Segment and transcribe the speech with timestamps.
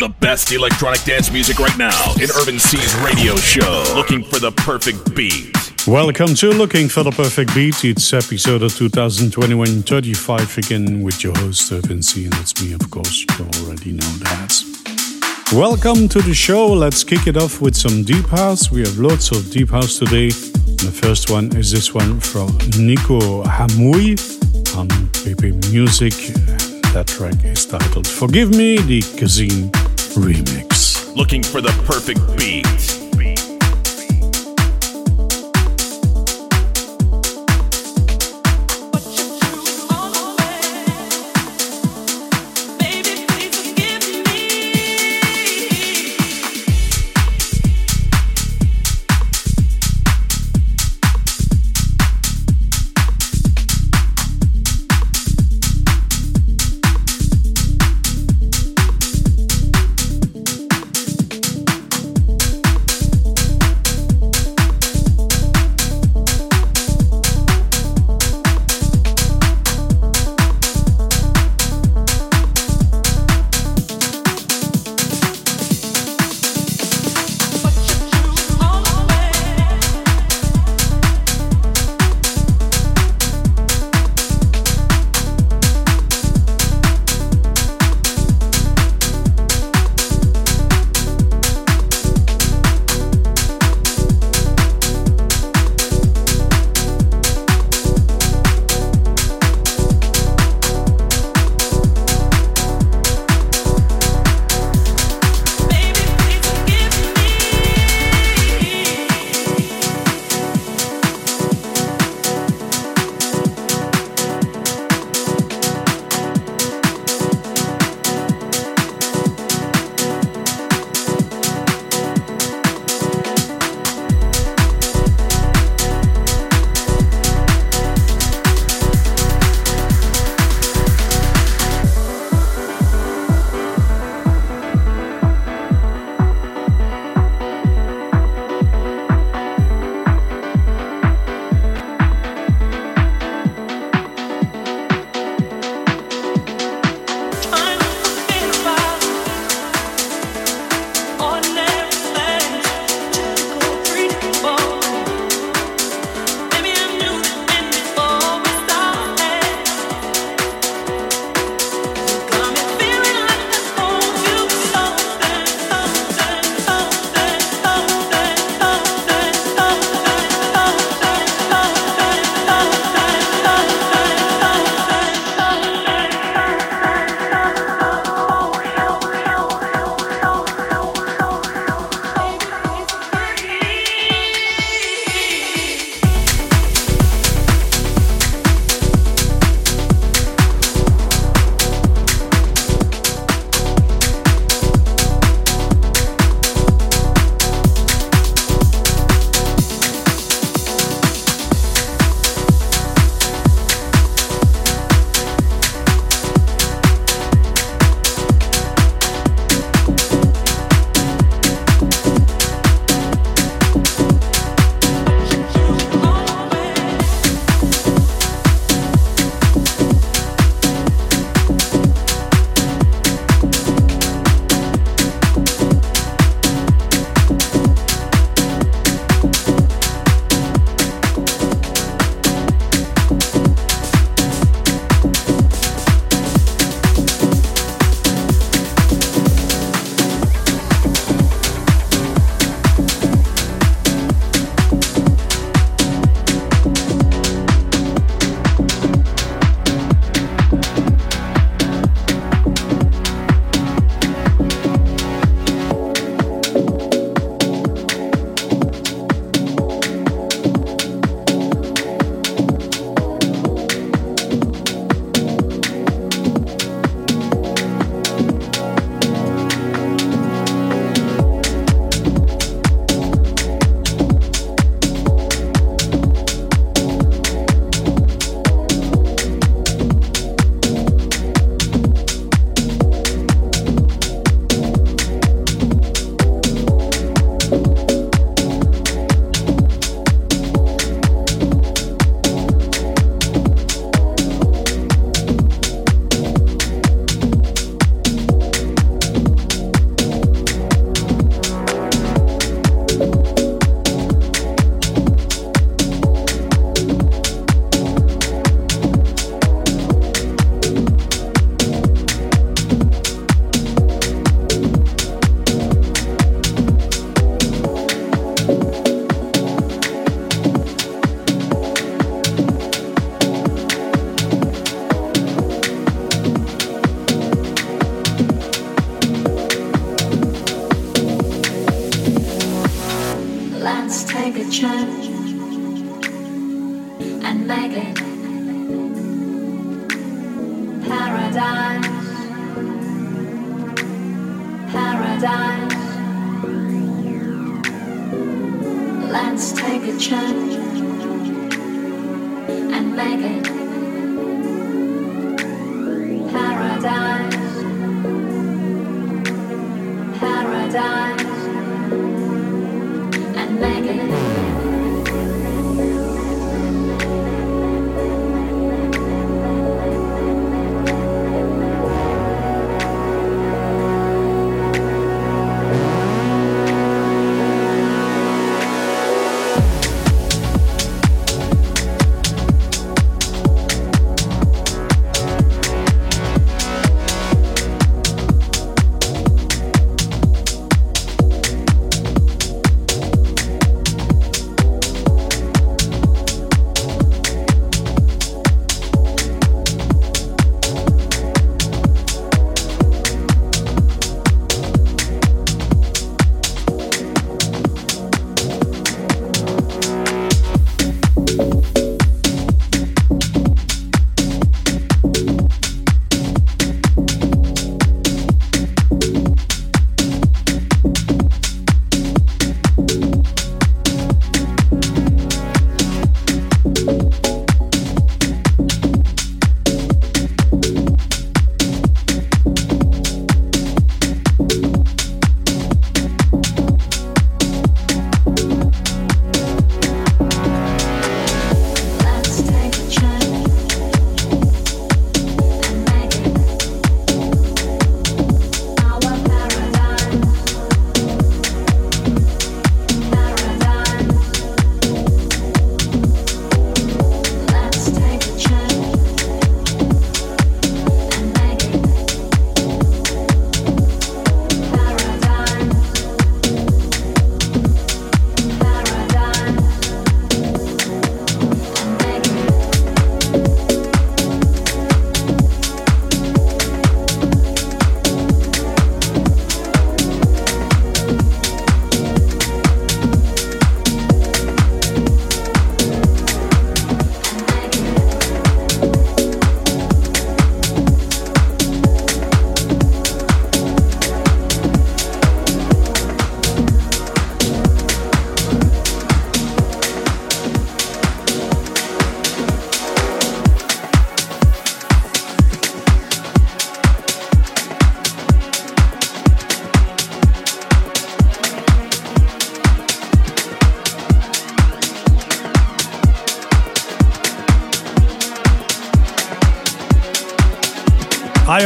[0.00, 3.84] The best electronic dance music right now in Urban C's radio show.
[3.94, 5.54] Looking for the perfect beat.
[5.86, 7.84] Welcome to Looking for the Perfect Beat.
[7.84, 12.90] It's episode of 2021 35 again with your host Urban C, and it's me, of
[12.90, 13.26] course.
[13.28, 15.52] You already know that.
[15.52, 16.72] Welcome to the show.
[16.72, 18.70] Let's kick it off with some deep house.
[18.70, 20.30] We have lots of deep house today.
[20.30, 24.16] The first one is this one from Nico Hamui
[24.78, 26.14] on PP Music.
[26.94, 31.14] That track is titled Forgive Me, the Kazine remix.
[31.16, 32.99] Looking for the perfect beat.
[340.90, 341.84] paradise.
[344.70, 345.74] Paradise.
[349.10, 350.54] Let's take a chance
[352.76, 353.44] and make it.
[356.30, 357.34] Paradise.
[360.20, 360.99] Paradise.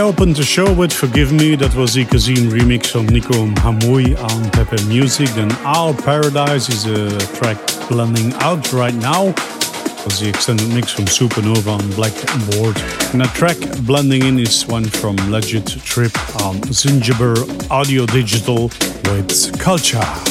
[0.04, 4.50] Opened the show with Forgive Me, that was the Kazine remix from Nico Hamui on
[4.50, 5.28] Pepe Music.
[5.30, 7.58] Then Our Paradise is a track
[7.88, 9.32] blending out right now.
[9.32, 12.76] That was the extended mix from Supernova on Blackboard.
[13.14, 13.56] And a track
[13.86, 18.64] blending in is one from Legit Trip on Zingiber Audio Digital
[19.10, 20.23] with Culture.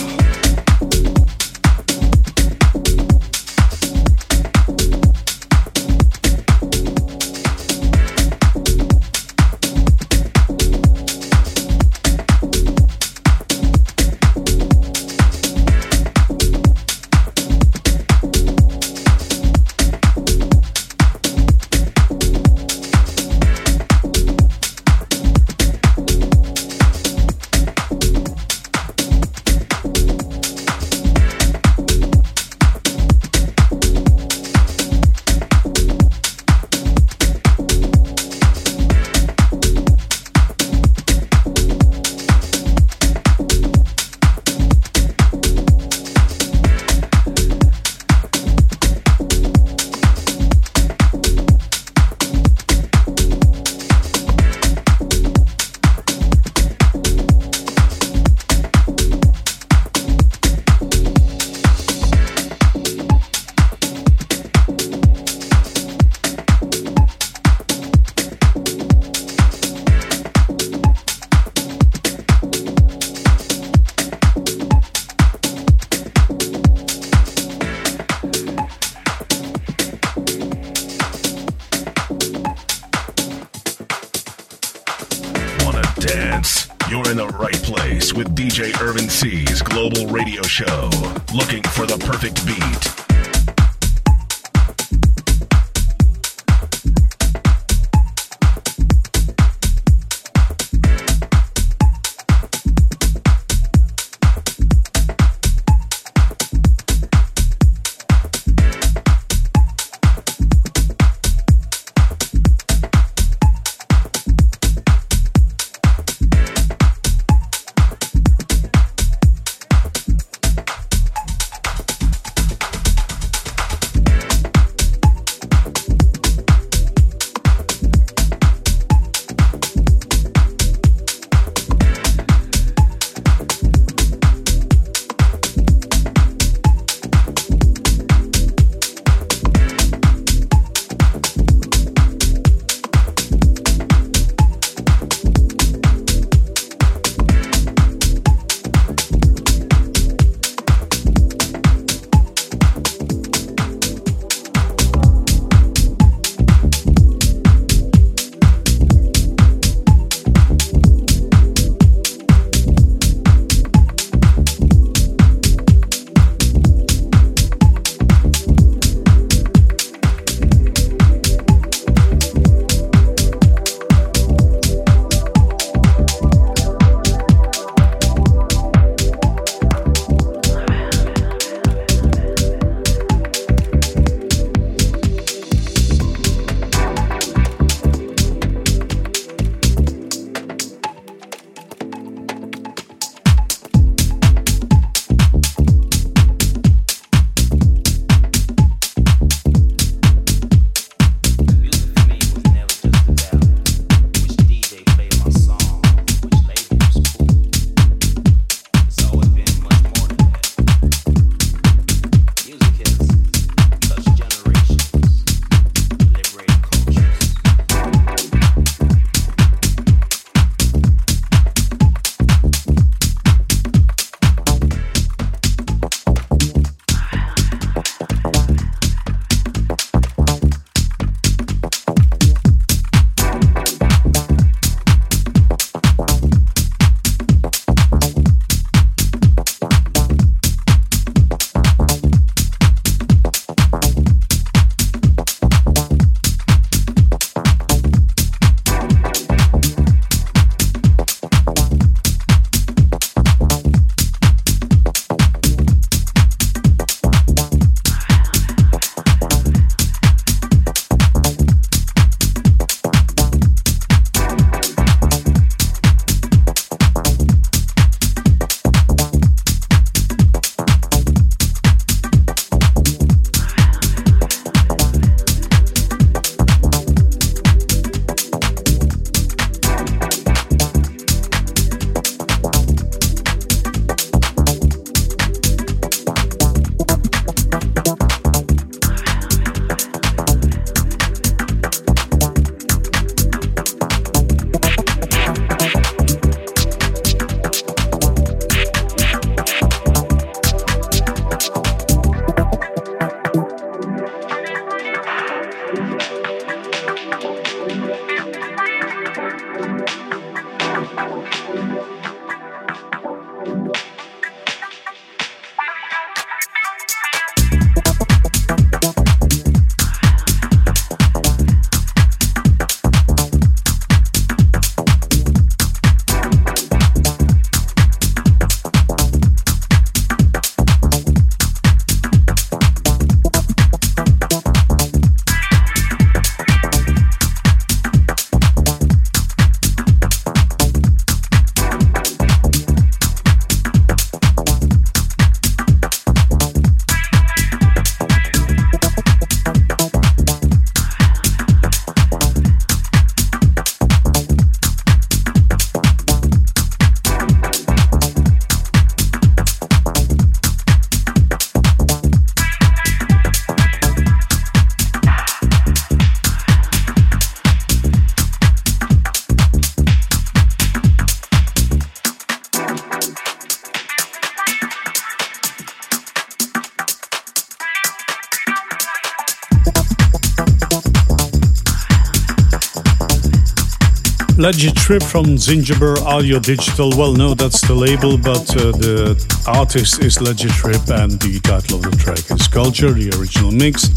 [384.43, 386.89] Legit Trip from Zingiber Audio Digital.
[386.97, 389.15] Well, no, that's the label, but uh, the
[389.47, 393.87] artist is Legit Trip, and the title of the track is Culture, the original mix.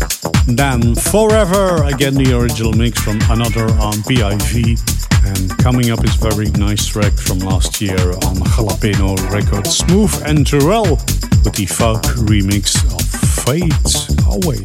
[0.46, 4.78] Then Forever, again, the original mix from another on PIV.
[5.26, 10.46] And coming up is very nice track from last year on Jalapeno Records, Smooth and
[10.46, 10.94] Terrell
[11.42, 13.02] with the folk remix of
[13.42, 13.74] Fade
[14.30, 14.62] Away.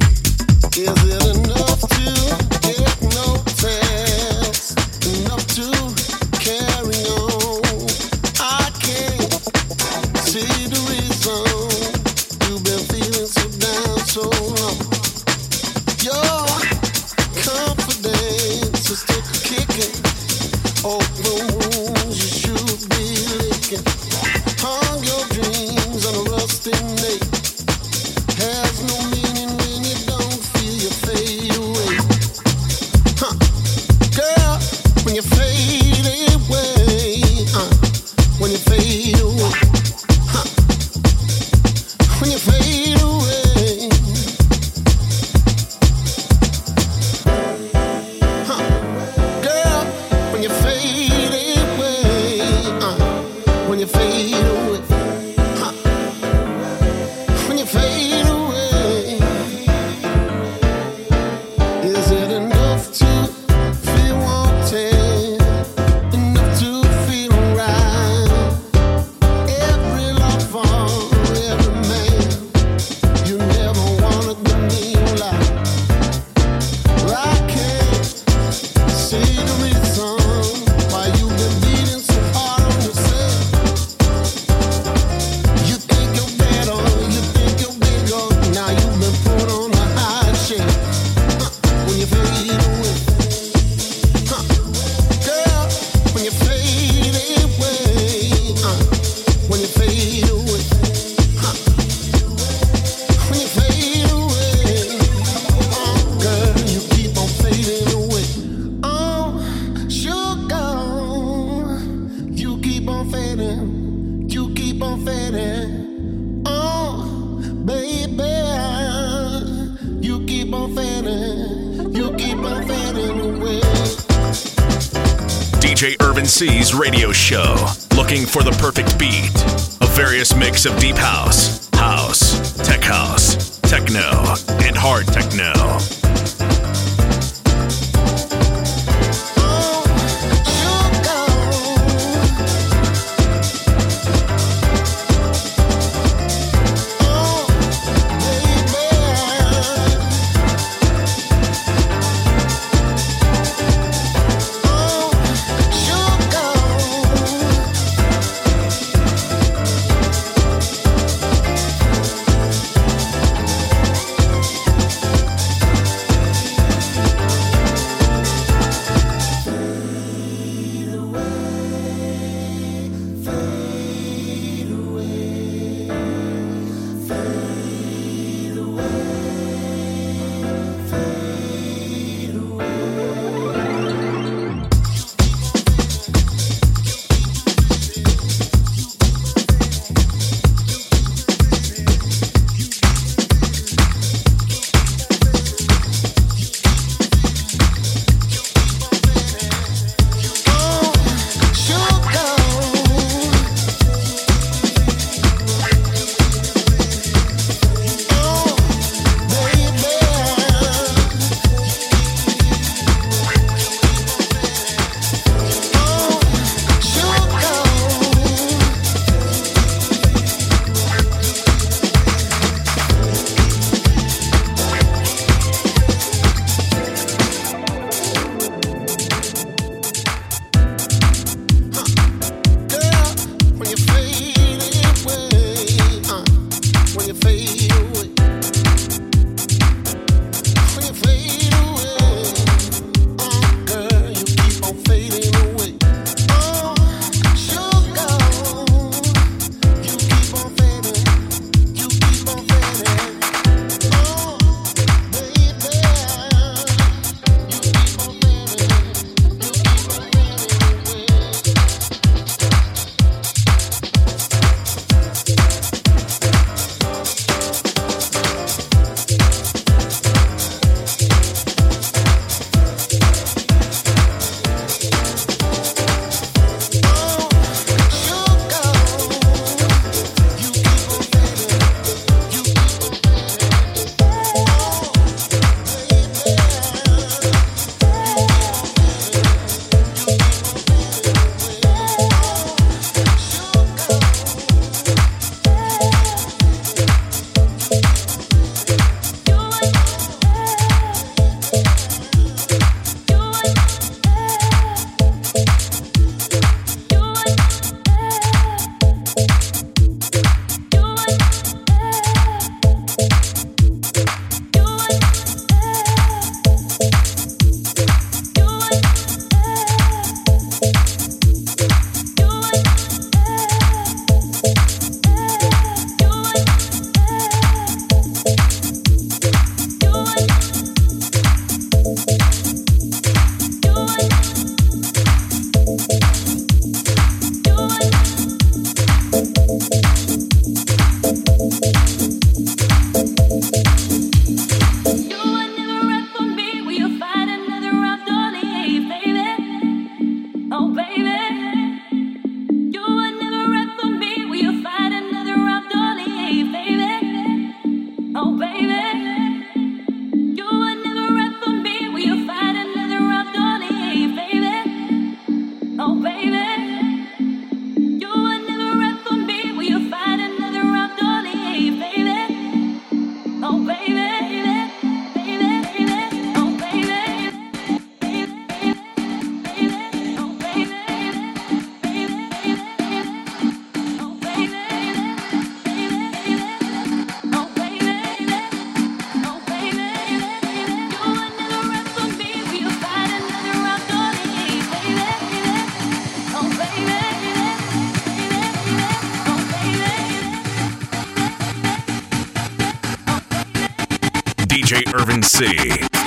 [404.71, 406.00] DJ Urban C.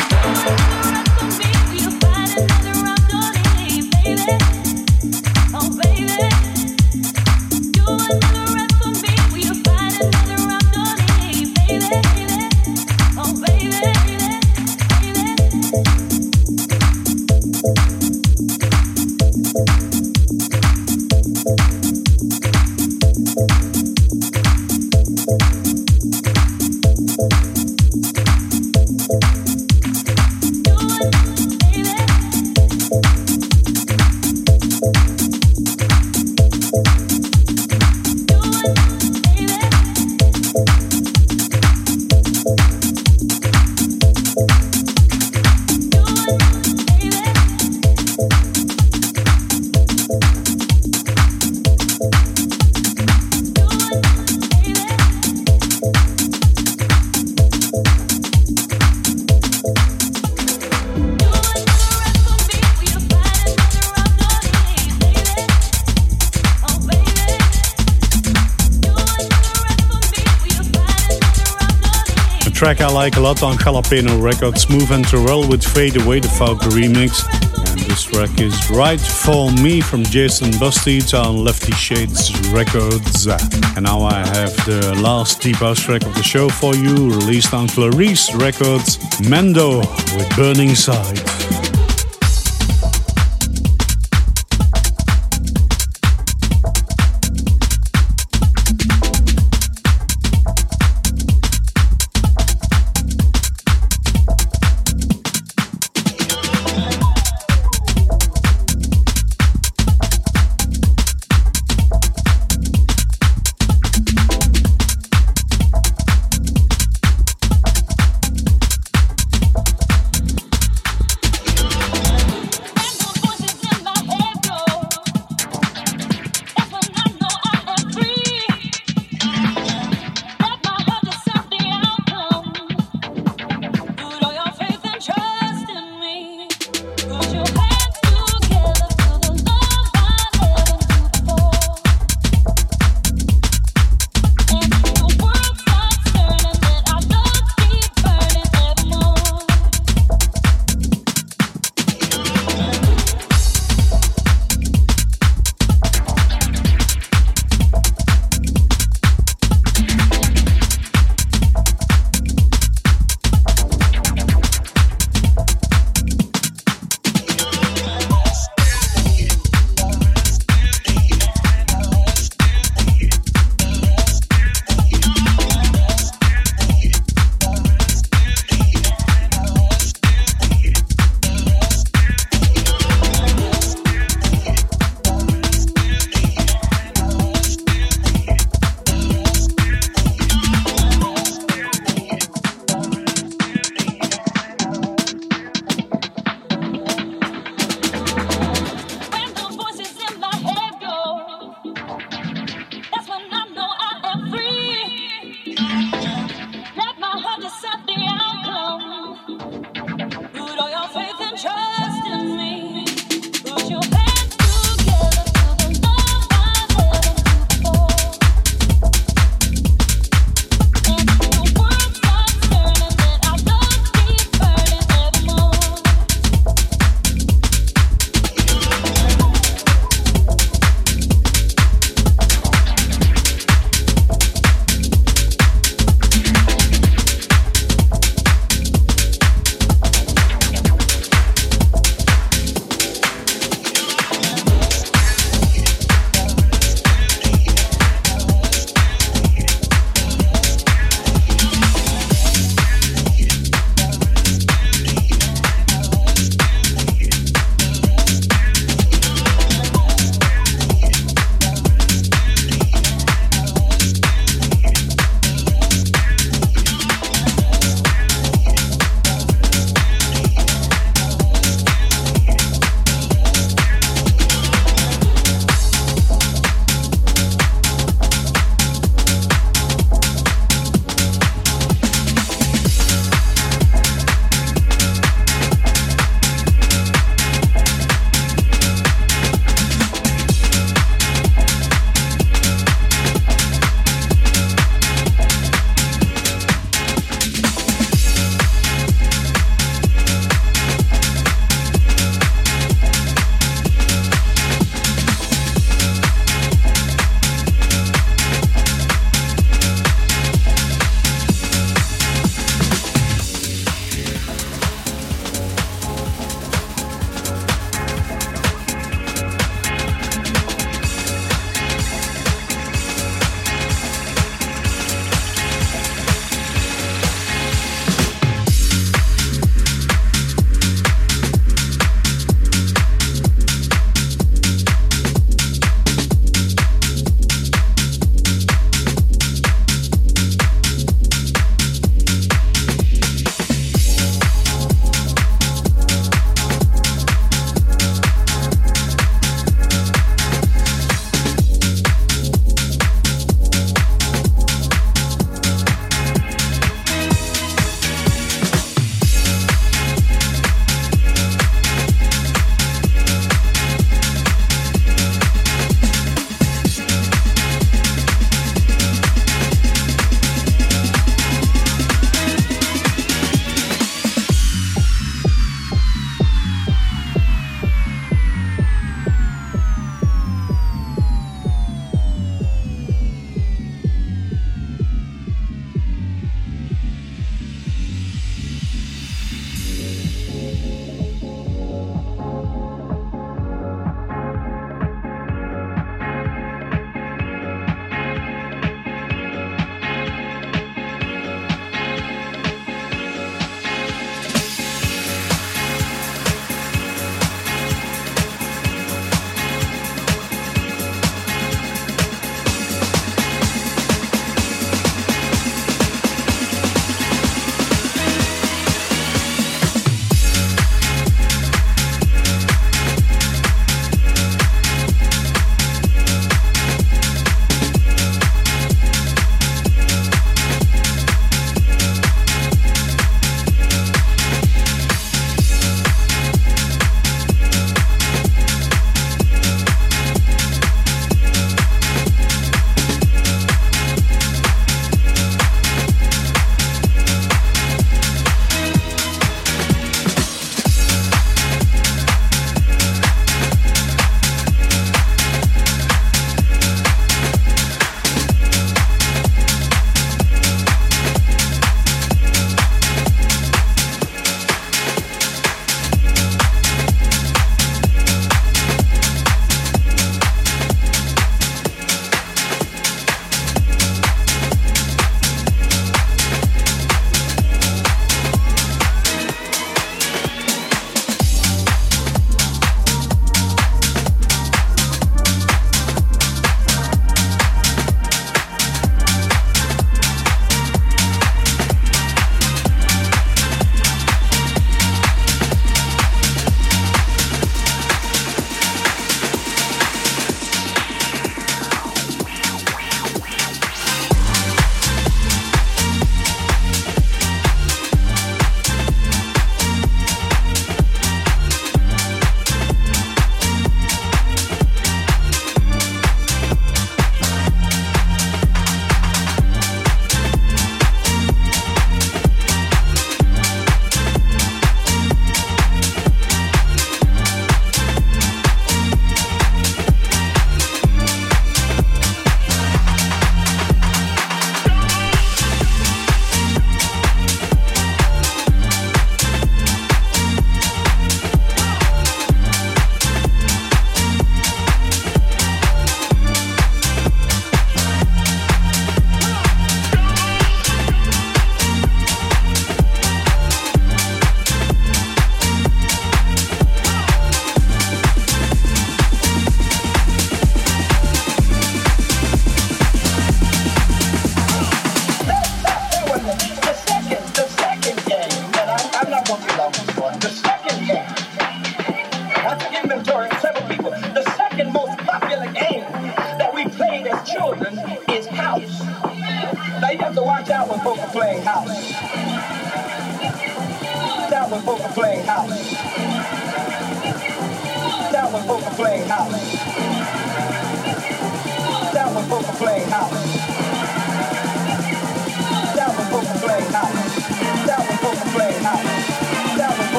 [73.25, 77.25] lot on Jalapeno Records, Smooth and Terrell with Fade Away, the folk remix.
[77.71, 83.27] And this track is Right For Me from Jason Busteds on Lefty Shades Records.
[83.27, 87.55] And now I have the last deep house track of the show for you, released
[87.55, 89.81] on Clarice Records, Mendo
[90.15, 91.24] with Burning Side.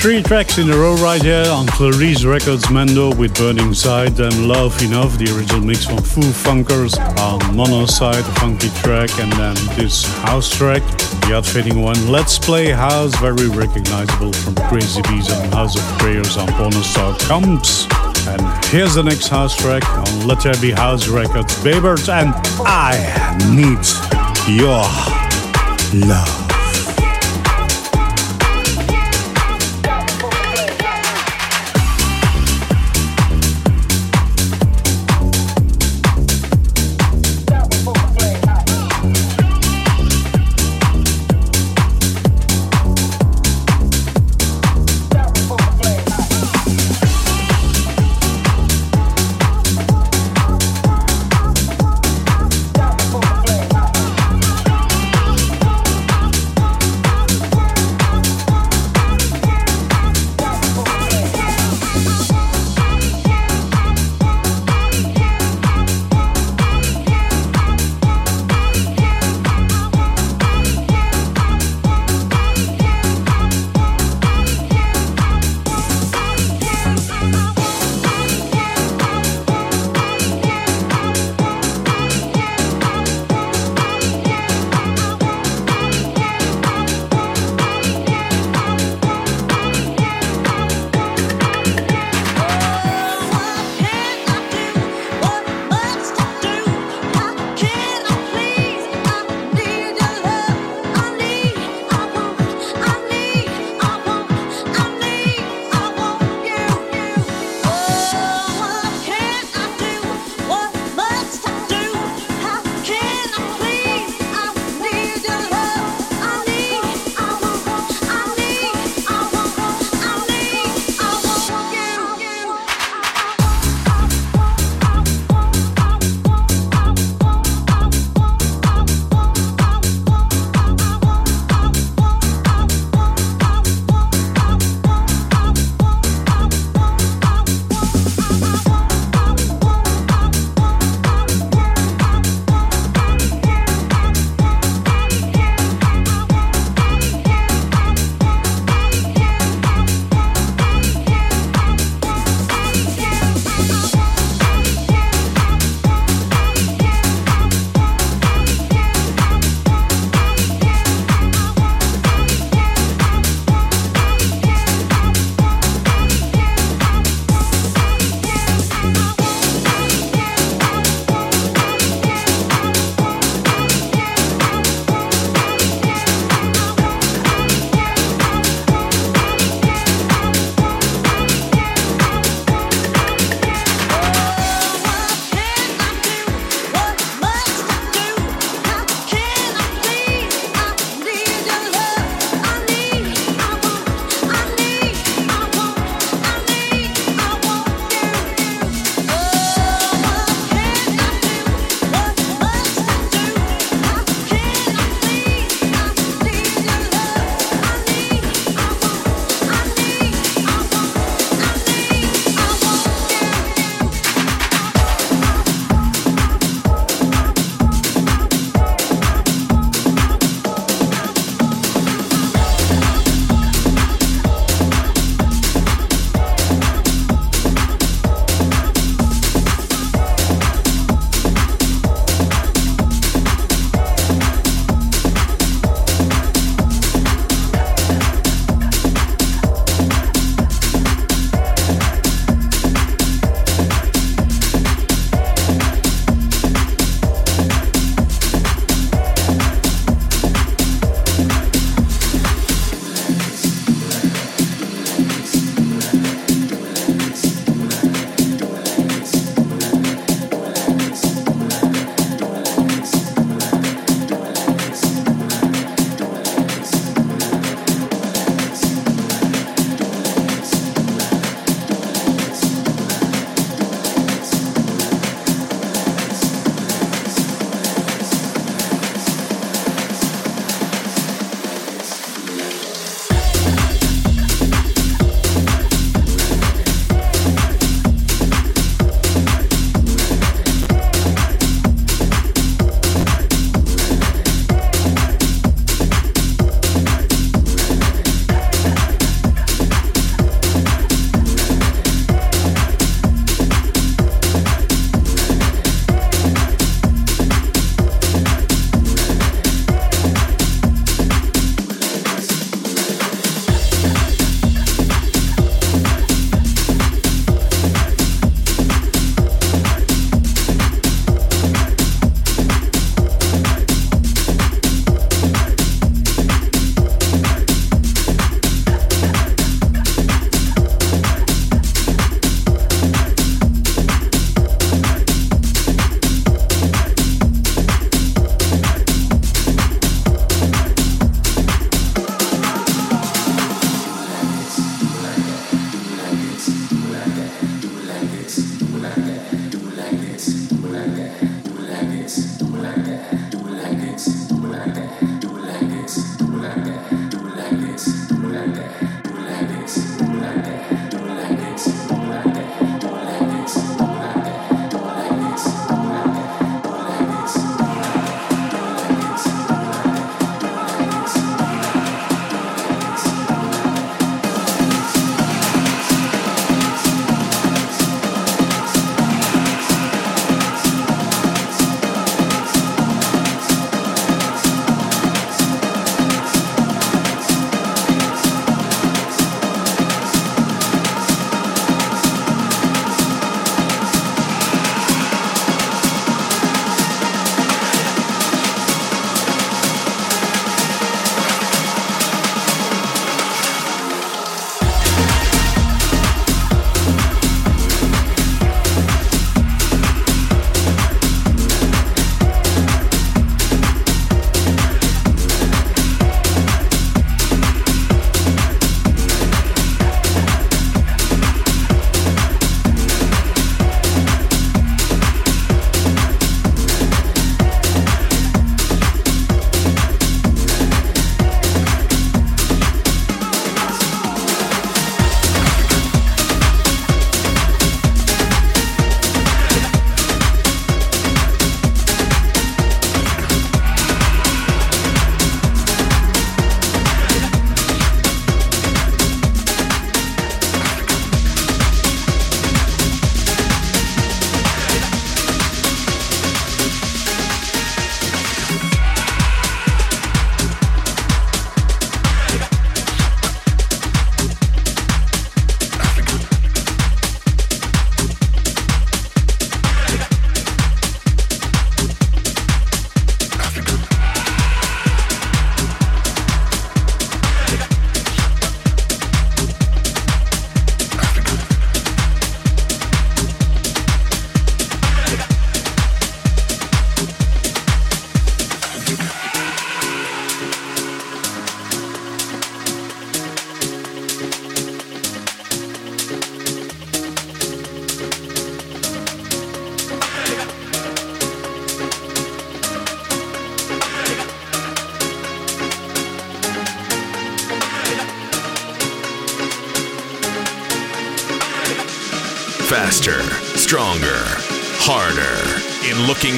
[0.00, 4.48] Three tracks in a row right here on Clarice Records Mando with Burning Side and
[4.48, 9.30] Love Enough, the original mix from Foo Funkers on Mono Side, a funky track, and
[9.34, 10.80] then this house track,
[11.26, 12.10] the outfitting one.
[12.10, 17.14] Let's Play House, very recognizable from Crazy Bees and House of Prayers on Bonus Star
[17.18, 17.86] Comes.
[18.26, 22.32] And here's the next house track on Let There Be House Records, Babert, and
[22.64, 22.96] I
[23.52, 23.84] Need
[24.48, 24.80] Your
[26.08, 26.49] Love.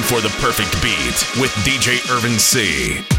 [0.09, 3.12] For the perfect beat with DJ Urban C.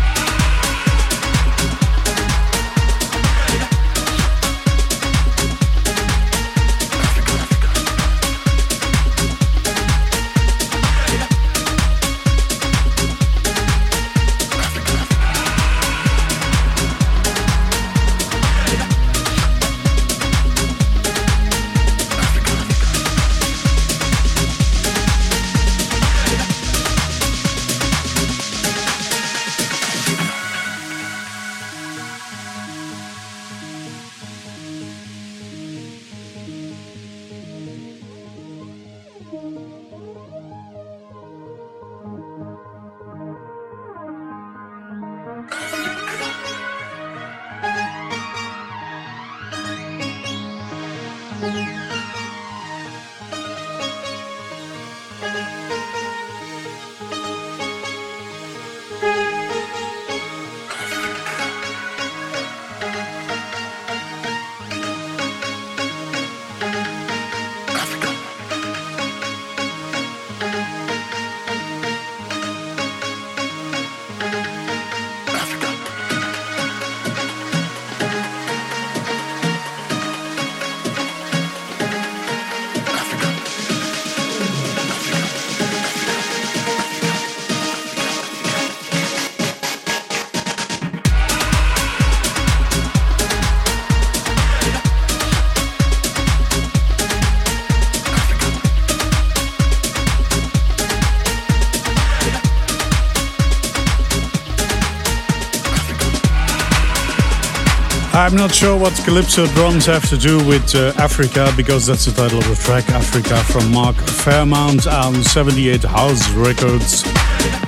[108.25, 112.12] I'm not sure what Calypso drums have to do with uh, Africa, because that's the
[112.12, 117.05] title of the track, Africa, from Mark Fairmount on 78 House Records.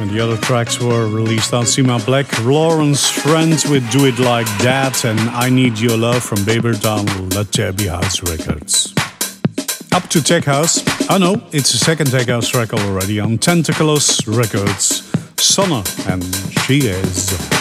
[0.00, 4.46] And the other tracks were released on Sima Black, Lawrence Friends with Do It Like
[4.62, 8.94] That, and I Need Your Love from Babert on Let There Be House Records.
[9.92, 10.82] Up to Tech House.
[11.10, 15.02] Oh no, it's a second Tech House track already on Tentacles Records.
[15.36, 16.24] Sonna, and
[16.64, 17.55] she is.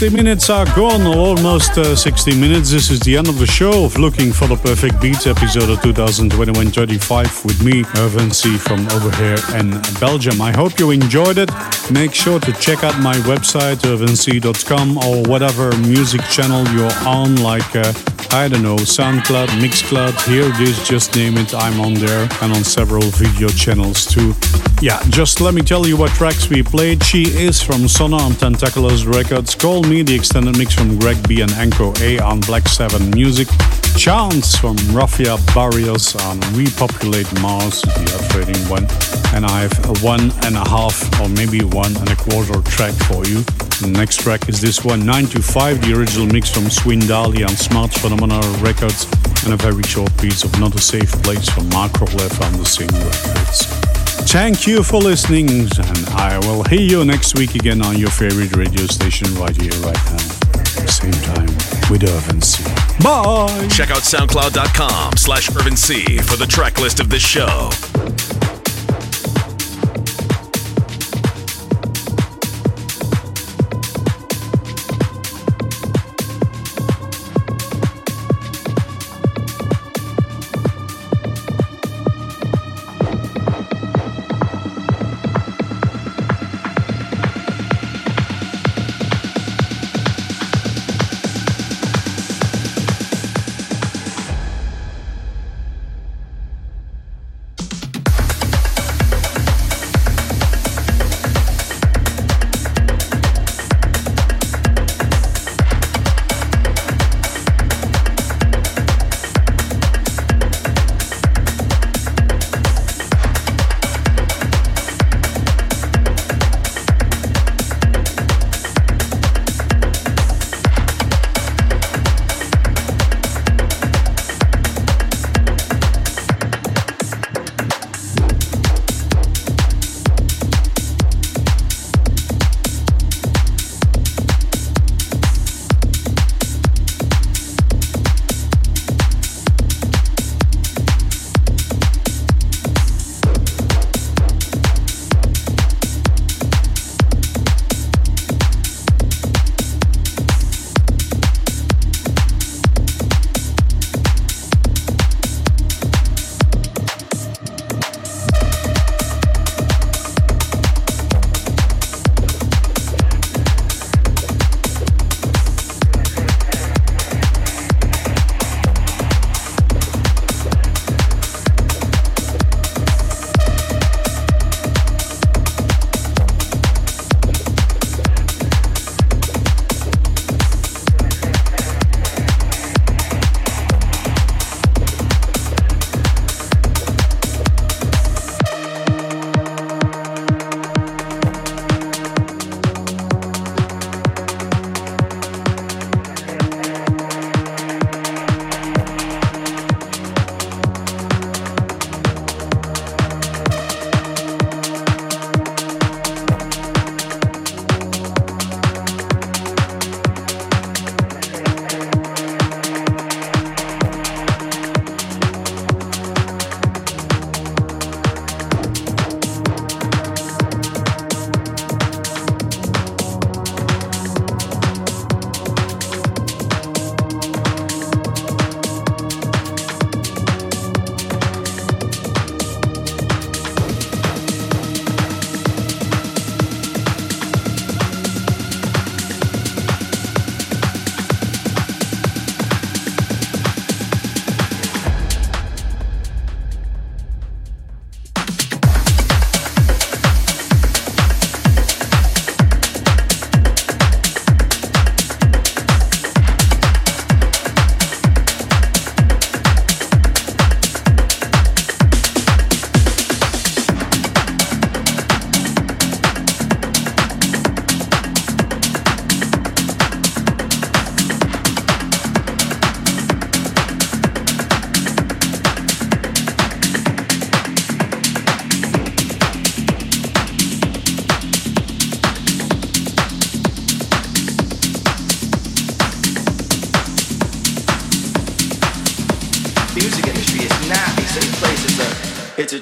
[0.00, 2.70] 60 minutes are gone, almost uh, 60 minutes.
[2.70, 5.82] This is the end of the show of Looking for the Perfect Beats episode of
[5.82, 8.56] 2021 35 with me, Urban C.
[8.56, 10.40] from over here in Belgium.
[10.40, 11.50] I hope you enjoyed it.
[11.90, 17.76] Make sure to check out my website, urbanc.com, or whatever music channel you're on, like
[17.76, 17.92] uh,
[18.32, 22.52] I don't know, SoundCloud, Mixcloud, here it is, just name it, I'm on there, and
[22.52, 24.34] on several video channels too.
[24.80, 27.02] Yeah, just let me tell you what tracks we played.
[27.02, 31.40] She is from Sona on Tentacles Records, Call Me, the extended mix from Greg B
[31.40, 33.48] and Anko A on Black 7 Music,
[33.96, 38.86] Chance from Rafael Barrios on Repopulate Mars, the upgrading one,
[39.34, 42.94] and I have a one and a half or maybe one and a quarter track
[43.08, 43.42] for you.
[43.80, 48.40] The next track is this one, 925, the original mix from Swindali on Smart Phenomena
[48.60, 49.06] Records,
[49.44, 52.66] and a very short piece of Not a Safe Place from Mark Roleff on the
[52.66, 53.66] same records.
[54.30, 58.56] Thank you for listening, and I will hear you next week again on your favorite
[58.56, 60.49] radio station right here, right now.
[60.86, 61.46] Same time
[61.90, 62.64] with Urban C.
[63.02, 63.68] Bye!
[63.70, 67.70] Check out soundcloud.com slash Urban C for the track list of this show.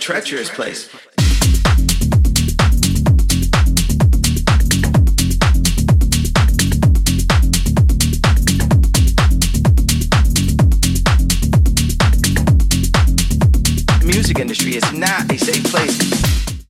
[0.09, 0.88] Treacherous place.